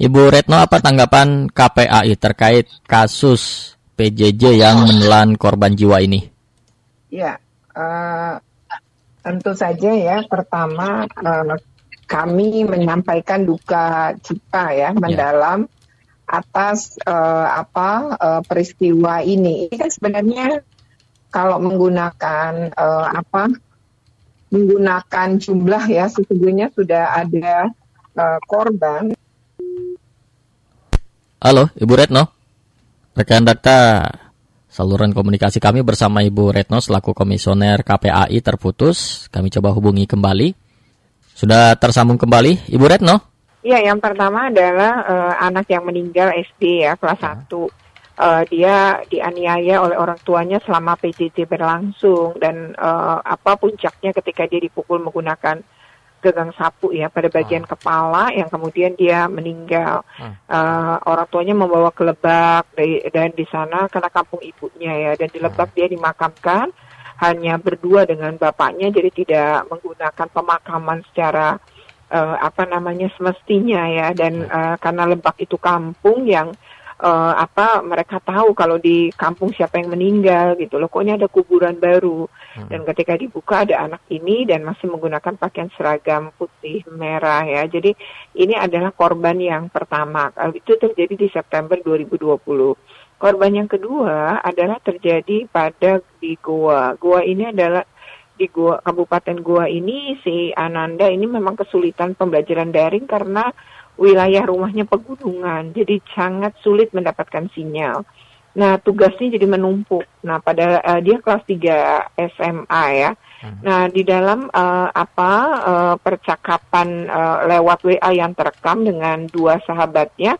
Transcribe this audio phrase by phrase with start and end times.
[0.00, 6.24] Ibu Retno, apa tanggapan KPAI terkait kasus PJJ yang menelan korban jiwa ini?
[7.12, 7.36] Ya,
[7.76, 8.40] uh,
[9.20, 10.24] tentu saja ya.
[10.24, 11.52] Pertama, uh,
[12.08, 14.96] kami menyampaikan duka cita ya, ya.
[14.96, 15.68] mendalam
[16.24, 19.68] atas uh, apa uh, peristiwa ini.
[19.68, 20.64] Ini kan sebenarnya
[21.28, 23.52] kalau menggunakan uh, apa
[24.48, 27.68] menggunakan jumlah ya sesungguhnya sudah ada
[28.16, 29.12] uh, korban
[31.40, 32.28] Halo, Ibu Retno.
[33.16, 34.04] Rekan data
[34.68, 39.24] saluran komunikasi kami bersama Ibu Retno selaku komisioner KPAI terputus.
[39.32, 40.52] Kami coba hubungi kembali.
[41.32, 43.16] Sudah tersambung kembali, Ibu Retno?
[43.64, 47.32] Iya, yang pertama adalah uh, anak yang meninggal SD ya, kelas ya.
[47.32, 47.48] 1.
[47.48, 54.44] Uh, eh, dia dianiaya oleh orang tuanya selama PJJ berlangsung dan uh, apa puncaknya ketika
[54.44, 55.64] dia dipukul menggunakan
[56.20, 57.70] gagang sapu ya pada bagian ah.
[57.74, 60.04] kepala yang kemudian dia meninggal.
[60.20, 60.36] Ah.
[60.46, 62.70] Uh, orang tuanya membawa ke Lebak
[63.10, 65.40] dan di sana karena kampung ibunya ya dan di.
[65.40, 65.74] Lebak ah.
[65.74, 66.68] dia dimakamkan
[67.20, 71.60] hanya berdua dengan bapaknya jadi tidak menggunakan pemakaman secara
[72.08, 76.52] uh, apa namanya semestinya ya dan uh, karena Lebak itu kampung yang
[77.00, 80.92] uh, apa mereka tahu kalau di kampung siapa yang meninggal gitu loh.
[80.92, 82.28] Kok ini ada kuburan baru.
[82.50, 82.66] Hmm.
[82.66, 87.62] dan ketika dibuka ada anak ini dan masih menggunakan pakaian seragam putih merah ya.
[87.70, 87.94] Jadi
[88.34, 90.34] ini adalah korban yang pertama.
[90.50, 96.96] Itu terjadi di September 2020 korban yang kedua adalah terjadi pada di Goa.
[96.96, 97.84] Goa ini adalah
[98.40, 103.52] di Goa Kabupaten Goa ini si Ananda ini memang kesulitan pembelajaran daring karena
[104.00, 108.08] wilayah rumahnya pegunungan, jadi sangat sulit mendapatkan sinyal.
[108.50, 110.02] Nah, tugasnya jadi menumpuk.
[110.26, 113.10] Nah, pada uh, dia kelas 3 SMA ya.
[113.44, 113.56] Hmm.
[113.62, 120.34] Nah, di dalam uh, apa uh, percakapan uh, lewat WA yang terekam dengan dua sahabatnya,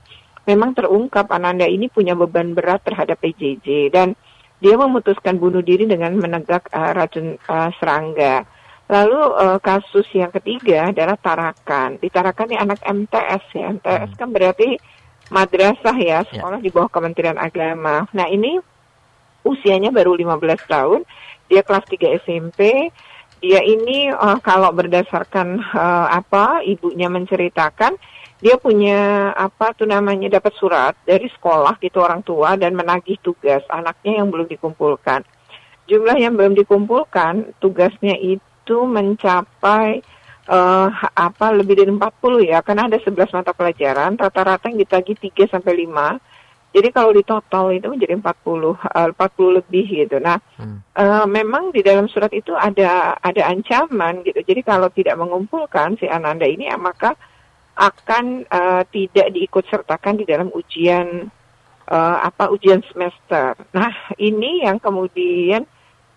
[0.49, 4.19] memang terungkap Ananda ini punya beban berat terhadap PJJ dan
[4.61, 8.45] dia memutuskan bunuh diri dengan menegak uh, racun uh, serangga.
[8.91, 12.03] Lalu uh, kasus yang ketiga adalah Tarakan.
[12.03, 13.71] Di Tarakan ini anak MTS ya.
[13.79, 14.19] MTS hmm.
[14.19, 14.69] kan berarti
[15.31, 16.65] madrasah ya, ya, sekolah ya.
[16.67, 18.11] di bawah Kementerian Agama.
[18.11, 18.59] Nah, ini
[19.47, 21.01] usianya baru 15 tahun.
[21.47, 22.91] Dia kelas 3 SMP.
[23.39, 27.95] Dia ini uh, kalau berdasarkan uh, apa ibunya menceritakan
[28.41, 33.61] dia punya apa tuh namanya dapat surat dari sekolah gitu orang tua dan menagih tugas
[33.69, 35.25] anaknya yang belum dikumpulkan.
[35.89, 39.99] Jumlah yang belum dikumpulkan tugasnya itu itu mencapai
[40.47, 42.63] uh, apa lebih dari 40 ya.
[42.63, 46.31] Karena ada 11 mata pelajaran rata-rata yang ditagi 3 sampai 5
[46.71, 50.23] jadi kalau di total itu menjadi 40 uh, 40 lebih gitu.
[50.23, 50.95] Nah hmm.
[50.95, 54.39] uh, memang di dalam surat itu ada ada ancaman gitu.
[54.47, 57.19] Jadi kalau tidak mengumpulkan si Ananda ini ya, maka
[57.75, 61.27] akan uh, tidak diikut sertakan di dalam ujian
[61.91, 63.59] uh, apa ujian semester.
[63.75, 65.67] Nah ini yang kemudian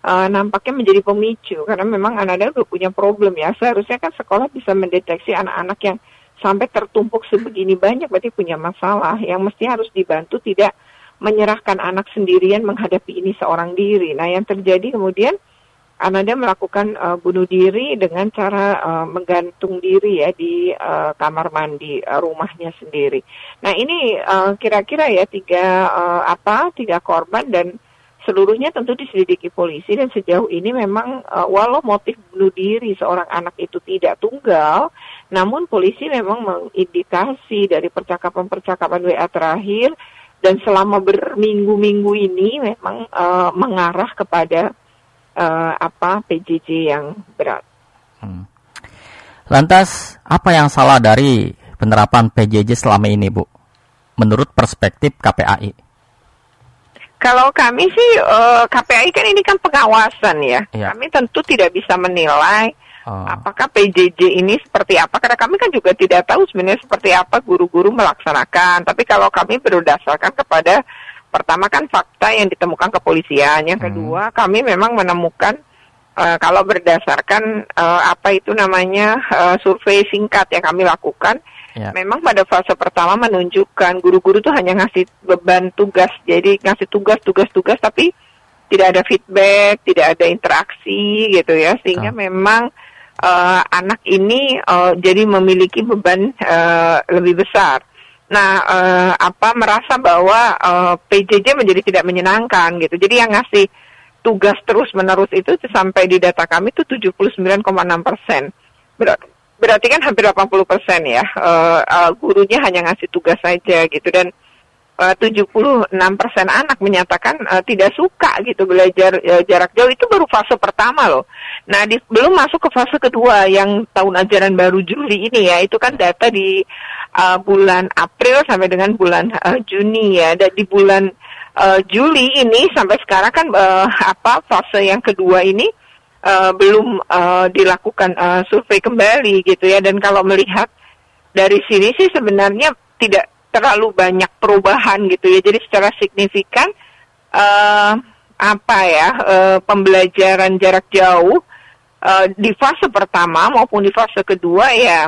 [0.04, 3.56] uh, nampaknya menjadi pemicu karena memang anak-anak udah punya problem ya.
[3.56, 5.96] Seharusnya kan sekolah bisa mendeteksi anak-anak yang
[6.44, 10.76] sampai tertumpuk sebegini banyak berarti punya masalah yang mesti harus dibantu tidak
[11.22, 14.12] menyerahkan anak sendirian menghadapi ini seorang diri.
[14.12, 15.40] Nah, yang terjadi kemudian
[15.94, 22.02] Ananda melakukan uh, bunuh diri dengan cara uh, menggantung diri ya di uh, kamar mandi
[22.02, 23.22] uh, rumahnya sendiri.
[23.62, 24.18] Nah ini
[24.58, 27.78] kira-kira uh, ya tiga uh, apa tiga korban dan
[28.24, 33.54] seluruhnya tentu diselidiki polisi dan sejauh ini memang uh, walau motif bunuh diri seorang anak
[33.60, 34.88] itu tidak tunggal,
[35.28, 39.92] namun polisi memang mengindikasi dari percakapan-percakapan WA terakhir
[40.40, 44.72] dan selama berminggu-minggu ini memang uh, mengarah kepada
[45.36, 47.64] uh, apa PJJ yang berat.
[48.20, 48.48] Hmm.
[49.48, 53.44] Lantas apa yang salah dari penerapan PJJ selama ini, Bu?
[54.16, 55.83] Menurut perspektif KPAI?
[57.24, 60.60] Kalau kami sih uh, eh, KPI kan ini kan pengawasan ya.
[60.76, 60.92] ya.
[60.92, 62.68] Kami tentu tidak bisa menilai
[63.08, 63.24] oh.
[63.24, 67.88] apakah PJJ ini seperti apa karena kami kan juga tidak tahu sebenarnya seperti apa guru-guru
[67.88, 68.84] melaksanakan.
[68.84, 70.84] Tapi kalau kami berdasarkan kepada
[71.32, 73.88] pertama kan fakta yang ditemukan kepolisian, yang hmm.
[73.88, 74.36] kedua hmm.
[74.36, 75.56] kami memang menemukan
[76.20, 81.40] uh, kalau berdasarkan uh, apa itu namanya uh, survei singkat yang kami lakukan
[81.74, 81.90] Ya.
[81.90, 87.50] Memang pada fase pertama menunjukkan guru-guru tuh hanya ngasih beban tugas, jadi ngasih tugas, tugas,
[87.50, 88.14] tugas, tapi
[88.70, 92.16] tidak ada feedback, tidak ada interaksi gitu ya, sehingga oh.
[92.16, 92.70] memang
[93.18, 97.82] uh, anak ini uh, jadi memiliki beban uh, lebih besar.
[98.30, 103.02] Nah, uh, apa merasa bahwa uh, PJJ menjadi tidak menyenangkan gitu.
[103.02, 103.66] Jadi yang ngasih
[104.22, 107.66] tugas terus menerus itu sampai di data kami itu 79,6
[108.00, 108.48] persen.
[108.94, 109.33] berarti
[109.68, 111.24] kan hampir 80 persen ya.
[111.36, 114.32] Uh, uh, gurunya hanya ngasih tugas saja gitu dan
[114.98, 120.26] uh, 76 persen anak menyatakan uh, tidak suka gitu belajar uh, jarak jauh itu baru
[120.30, 121.24] fase pertama loh.
[121.66, 125.76] Nah di, belum masuk ke fase kedua yang tahun ajaran baru Juli ini ya itu
[125.80, 126.62] kan data di
[127.16, 131.10] uh, bulan April sampai dengan bulan uh, Juni ya dan di bulan
[131.58, 135.66] uh, Juli ini sampai sekarang kan uh, apa fase yang kedua ini
[136.24, 140.66] uh, belum uh, dilakukan uh, survei kembali gitu ya dan kalau melihat
[141.36, 145.38] dari sini sih sebenarnya tidak terlalu banyak perubahan gitu ya.
[145.38, 146.66] Jadi secara signifikan
[147.30, 147.94] uh,
[148.34, 151.38] apa ya uh, pembelajaran jarak jauh
[152.02, 155.06] uh, di fase pertama maupun di fase kedua ya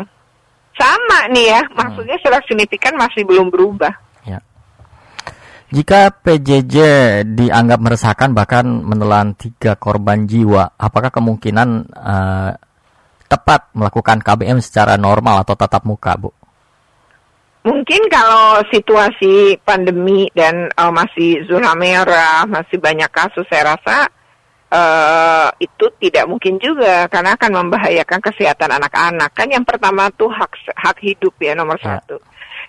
[0.78, 1.60] sama nih ya.
[1.74, 4.05] Maksudnya secara signifikan masih belum berubah.
[5.66, 6.76] Jika PJJ
[7.34, 12.50] dianggap meresahkan bahkan menelan tiga korban jiwa, apakah kemungkinan uh,
[13.26, 16.30] tepat melakukan KBM secara normal atau tatap muka, Bu?
[17.66, 24.06] Mungkin kalau situasi pandemi dan uh, masih zona merah, masih banyak kasus, saya rasa
[24.70, 29.34] uh, itu tidak mungkin juga karena akan membahayakan kesehatan anak-anak.
[29.34, 31.98] Kan yang pertama tuh hak hak hidup ya nomor ya.
[31.98, 32.22] satu.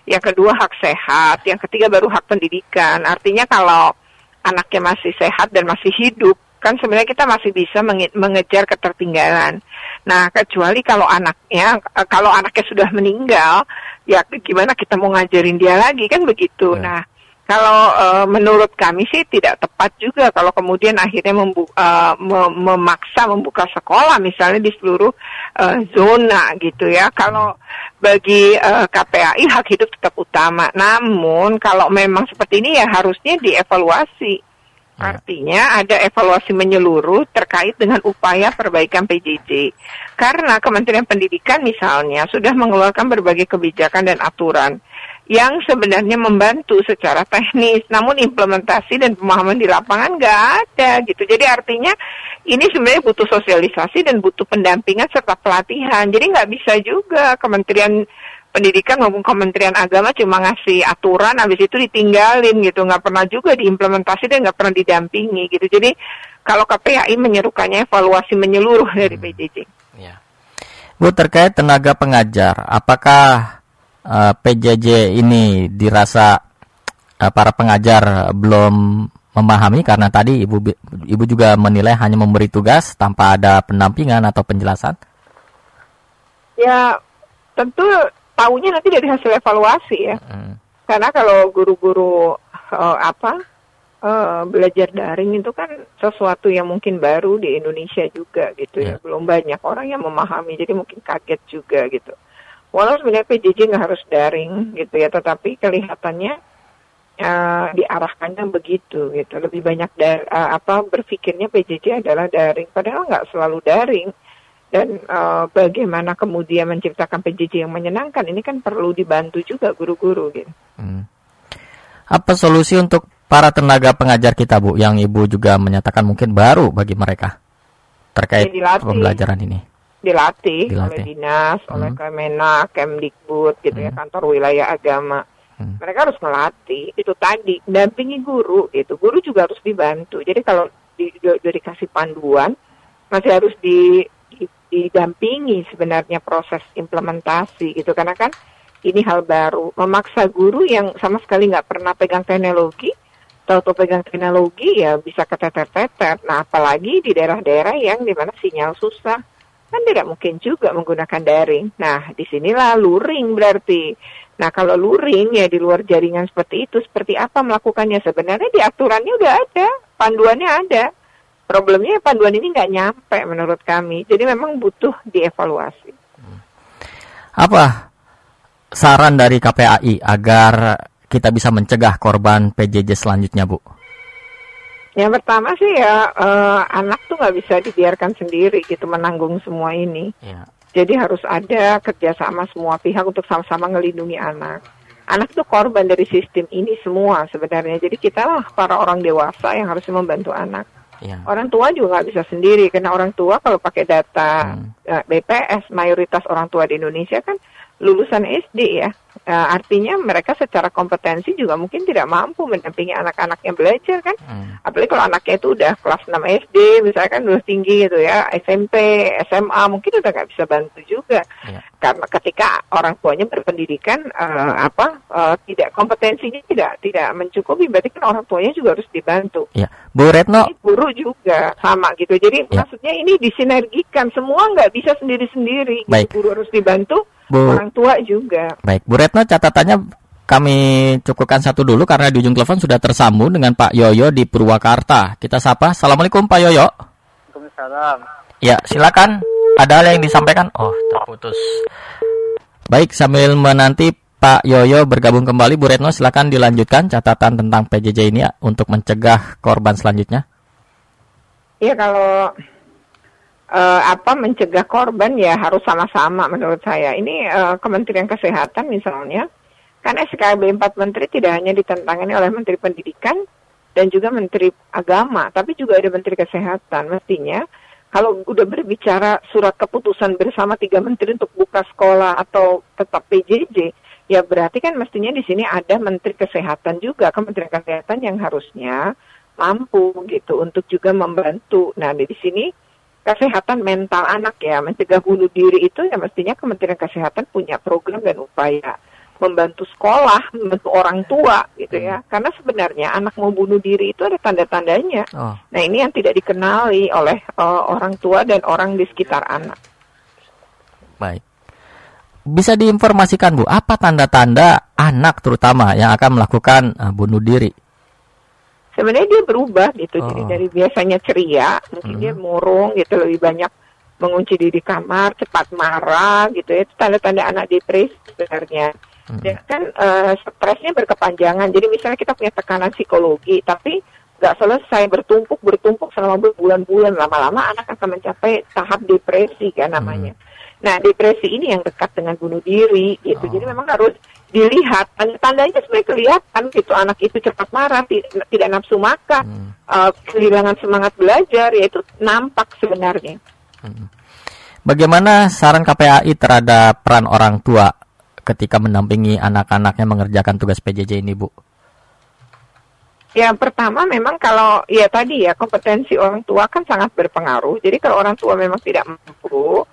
[0.08, 3.04] Yang kedua hak sehat, yang ketiga baru hak pendidikan.
[3.04, 3.92] Artinya kalau
[4.40, 7.84] anaknya masih sehat dan masih hidup, kan sebenarnya kita masih bisa
[8.16, 9.60] mengejar ketertinggalan.
[10.08, 13.68] Nah, kecuali kalau anaknya eh, kalau anaknya sudah meninggal,
[14.08, 16.74] ya gimana kita mau ngajarin dia lagi kan begitu.
[16.74, 16.80] Ya.
[16.80, 17.00] Nah,
[17.48, 23.24] kalau uh, menurut kami sih tidak tepat juga kalau kemudian akhirnya membu uh, mem memaksa
[23.24, 25.08] membuka sekolah misalnya di seluruh
[25.56, 27.08] uh, zona gitu ya.
[27.08, 27.56] Kalau
[27.96, 30.68] bagi uh, KPAI hak hidup tetap utama.
[30.76, 34.44] Namun kalau memang seperti ini ya harusnya dievaluasi
[34.98, 35.14] Ya.
[35.14, 39.70] Artinya ada evaluasi menyeluruh terkait dengan upaya perbaikan PJJ.
[40.18, 44.82] Karena Kementerian Pendidikan misalnya sudah mengeluarkan berbagai kebijakan dan aturan
[45.28, 51.28] yang sebenarnya membantu secara teknis, namun implementasi dan pemahaman di lapangan nggak ada gitu.
[51.28, 51.92] Jadi artinya
[52.48, 56.08] ini sebenarnya butuh sosialisasi dan butuh pendampingan serta pelatihan.
[56.08, 58.08] Jadi nggak bisa juga Kementerian
[58.48, 64.32] pendidikan maupun Kementerian Agama cuma ngasih aturan, habis itu ditinggalin gitu, nggak pernah juga diimplementasi
[64.32, 65.68] dan nggak pernah didampingi gitu.
[65.68, 65.92] Jadi
[66.40, 69.24] kalau KPAI menyerukannya evaluasi menyeluruh dari hmm.
[69.28, 69.56] PJJ.
[70.00, 70.16] Ya.
[70.96, 73.57] Bu terkait tenaga pengajar, apakah
[74.04, 76.38] uh, eh, PJJ ini dirasa
[77.18, 79.06] uh, para pengajar belum
[79.38, 80.58] memahami karena tadi ibu
[81.06, 84.98] ibu juga menilai hanya memberi tugas tanpa ada pendampingan atau penjelasan?
[86.58, 86.98] Ya
[87.54, 87.86] tentu
[88.34, 90.16] tahunya nanti dari hasil evaluasi ya.
[90.18, 90.58] Hmm.
[90.86, 92.34] Karena kalau guru-guru
[92.74, 93.42] uh, apa
[94.02, 95.68] uh, belajar daring itu kan
[95.98, 98.98] sesuatu yang mungkin baru di Indonesia juga gitu yeah.
[98.98, 99.02] ya.
[99.02, 102.14] Belum banyak orang yang memahami, jadi mungkin kaget juga gitu.
[102.78, 106.38] Walau sebenarnya PJJ nggak harus daring gitu ya, tetapi kelihatannya
[107.18, 109.34] uh, diarahkannya begitu gitu.
[109.42, 114.08] Lebih banyak dar, uh, apa berpikirnya PJJ adalah daring, padahal nggak selalu daring
[114.70, 120.52] dan uh, bagaimana kemudian menciptakan PJJ yang menyenangkan ini kan perlu dibantu juga guru-guru gitu.
[120.78, 121.02] Hmm.
[122.08, 126.94] Apa solusi untuk para tenaga pengajar kita Bu yang Ibu juga menyatakan mungkin baru bagi
[126.96, 127.42] mereka
[128.14, 129.58] terkait ya, pembelajaran ini?
[129.98, 130.84] Dilatih, dilatih.
[130.84, 131.74] oleh dinas, hmm.
[131.74, 133.96] oleh Kemenak, Kemdikbud gitu ya, hmm.
[133.96, 135.20] ya kantor wilayah agama.
[135.58, 135.74] Hmm.
[135.82, 140.22] Mereka harus melatih itu tadi dampingi guru itu guru juga harus dibantu.
[140.22, 142.54] Jadi kalau di, di, di, dikasih panduan
[143.10, 144.06] masih harus di
[144.68, 148.28] didampingi sebenarnya proses implementasi gitu karena kan
[148.84, 152.92] ini hal baru memaksa guru yang sama sekali nggak pernah pegang teknologi
[153.48, 159.16] tahu pegang teknologi ya bisa keteter-teter nah apalagi di daerah-daerah yang di mana sinyal susah
[159.68, 163.92] kan tidak mungkin juga menggunakan daring nah di sinilah luring berarti
[164.38, 169.12] nah kalau luring ya di luar jaringan seperti itu seperti apa melakukannya sebenarnya di aturannya
[169.18, 170.84] udah ada panduannya ada
[171.48, 174.04] Problemnya panduan ini nggak nyampe menurut kami.
[174.04, 175.96] Jadi memang butuh dievaluasi.
[177.40, 177.88] Apa
[178.68, 180.76] saran dari KPAI agar
[181.08, 183.64] kita bisa mencegah korban PJJ selanjutnya, Bu?
[184.98, 190.10] Yang pertama sih ya uh, anak tuh nggak bisa dibiarkan sendiri gitu menanggung semua ini.
[190.18, 190.42] Ya.
[190.74, 194.66] Jadi harus ada kerjasama semua pihak untuk sama-sama melindungi anak.
[195.06, 197.78] Anak itu korban dari sistem ini semua sebenarnya.
[197.78, 200.66] Jadi kita lah para orang dewasa yang harus membantu anak.
[200.98, 201.22] Ya.
[201.30, 204.82] Orang tua juga nggak bisa sendiri karena orang tua kalau pakai data hmm.
[204.82, 207.38] eh, BPS mayoritas orang tua di Indonesia kan
[207.78, 208.90] lulusan SD ya,
[209.24, 214.16] uh, artinya mereka secara kompetensi juga mungkin tidak mampu mendampingi anak-anaknya belajar kan.
[214.22, 214.58] Hmm.
[214.62, 216.14] Apalagi kalau anaknya itu udah kelas 6
[216.46, 216.56] SD,
[216.86, 221.20] misalkan udah tinggi gitu ya, SMP, SMA, mungkin udah nggak bisa bantu juga.
[221.46, 221.60] Ya.
[221.78, 228.04] Karena ketika orang tuanya berpendidikan uh, apa uh, tidak kompetensinya tidak tidak mencukupi, berarti kan
[228.14, 229.46] orang tuanya juga harus dibantu.
[229.54, 229.70] Ya.
[229.94, 232.14] Bu Retno, guru juga sama gitu.
[232.18, 232.62] Jadi ya.
[232.62, 235.86] maksudnya ini disinergikan, semua nggak bisa sendiri-sendiri.
[235.86, 236.06] Gitu.
[236.14, 238.48] Guru harus dibantu Bu, orang tua juga.
[238.64, 239.76] Baik, Bu Retno catatannya
[240.28, 240.56] kami
[241.00, 245.16] cukupkan satu dulu karena di ujung telepon sudah tersambung dengan Pak Yoyo di Purwakarta.
[245.16, 245.72] Kita sapa.
[245.72, 246.68] Assalamualaikum Pak Yoyo.
[246.68, 247.98] Waalaikumsalam.
[248.44, 249.24] Ya, silakan.
[249.58, 250.46] Ada hal yang disampaikan?
[250.54, 251.34] Oh, terputus.
[252.70, 258.20] Baik, sambil menanti Pak Yoyo bergabung kembali, Bu Retno silakan dilanjutkan catatan tentang PJJ ini
[258.22, 260.28] ya, untuk mencegah korban selanjutnya.
[261.58, 262.30] Iya, kalau
[263.52, 266.94] uh, apa mencegah korban ya harus sama-sama menurut saya.
[266.94, 269.28] Ini uh, Kementerian Kesehatan misalnya,
[269.80, 273.16] karena SKB 4 Menteri tidak hanya ditentangani oleh Menteri Pendidikan
[273.72, 276.92] dan juga Menteri Agama, tapi juga ada Menteri Kesehatan.
[276.92, 277.44] Mestinya
[277.88, 283.72] kalau udah berbicara surat keputusan bersama tiga menteri untuk buka sekolah atau tetap PJJ,
[284.12, 288.92] ya berarti kan mestinya di sini ada Menteri Kesehatan juga, Kementerian Kesehatan yang harusnya
[289.40, 291.72] mampu gitu untuk juga membantu.
[291.80, 292.52] Nah di sini
[293.08, 298.20] kesehatan mental anak ya, mencegah bunuh diri itu ya mestinya Kementerian Kesehatan punya program dan
[298.20, 298.76] upaya
[299.18, 301.98] membantu sekolah, membantu orang tua gitu ya.
[301.98, 302.06] Hmm.
[302.06, 305.08] Karena sebenarnya anak mau bunuh diri itu ada tanda-tandanya.
[305.16, 305.34] Oh.
[305.34, 309.58] Nah ini yang tidak dikenali oleh uh, orang tua dan orang di sekitar anak.
[311.00, 311.22] Baik.
[312.28, 317.48] Bisa diinformasikan Bu, apa tanda-tanda anak terutama yang akan melakukan uh, bunuh diri?
[318.78, 319.98] Sebenarnya dia berubah gitu.
[319.98, 320.06] Oh.
[320.06, 322.02] Jadi dari biasanya ceria, mungkin hmm.
[322.06, 323.50] dia murung gitu lebih banyak
[323.98, 326.62] mengunci diri di kamar, cepat marah gitu ya.
[326.62, 328.70] Itu tanda-tanda anak depresi sebenarnya.
[329.10, 329.22] Hmm.
[329.26, 331.50] Ya kan uh, stresnya berkepanjangan.
[331.50, 333.82] Jadi misalnya kita punya tekanan psikologi, tapi
[334.18, 340.14] nggak selesai bertumpuk bertumpuk selama berbulan-bulan lama-lama anak akan mencapai tahap depresi kan namanya.
[340.14, 340.26] Hmm.
[340.58, 343.26] Nah depresi ini yang dekat dengan bunuh diri gitu.
[343.26, 343.30] Oh.
[343.30, 343.94] Jadi memang harus
[344.28, 349.50] dilihat tanda-tandanya sebenarnya kelihatan gitu anak itu cepat marah tidak, tidak nafsu makan hmm.
[349.64, 353.16] uh, kehilangan semangat belajar yaitu nampak sebenarnya.
[353.64, 353.88] Hmm.
[354.68, 357.72] Bagaimana saran KPAI terhadap peran orang tua
[358.20, 361.32] ketika mendampingi anak-anaknya mengerjakan tugas PJJ ini, Bu?
[363.16, 367.56] Ya, pertama memang kalau ya tadi ya kompetensi orang tua kan sangat berpengaruh.
[367.64, 369.64] Jadi kalau orang tua memang tidak mampu,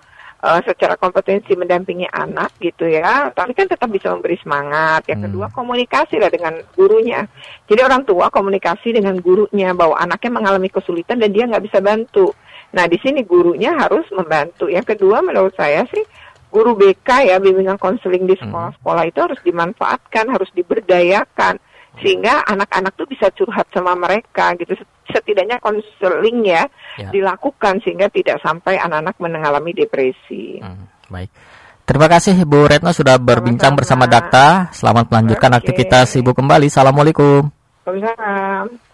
[0.42, 5.06] uh, secara kompetensi mendampingi anak gitu ya, tapi kan tetap bisa memberi semangat.
[5.08, 5.28] Yang hmm.
[5.32, 7.24] kedua komunikasi lah dengan gurunya.
[7.70, 12.34] Jadi orang tua komunikasi dengan gurunya bahwa anaknya mengalami kesulitan dan dia nggak bisa bantu.
[12.76, 14.68] Nah di sini gurunya harus membantu.
[14.68, 16.04] Yang kedua menurut saya sih
[16.52, 18.48] guru BK ya bimbingan konseling di hmm.
[18.48, 21.60] sekolah-sekolah itu harus dimanfaatkan, harus diberdayakan
[22.00, 24.76] sehingga anak-anak tuh bisa curhat sama mereka gitu
[25.10, 26.64] setidaknya konseling ya,
[26.98, 30.60] ya dilakukan sehingga tidak sampai anak-anak mengalami depresi.
[30.62, 31.30] Hmm, baik.
[31.86, 34.10] Terima kasih Ibu Retno sudah berbincang Sama-sama.
[34.10, 34.48] bersama Dakta.
[34.74, 35.60] Selamat melanjutkan okay.
[35.62, 36.66] aktivitas Ibu kembali.
[36.66, 37.46] Assalamualaikum.
[37.86, 38.86] Waalaikumsalam.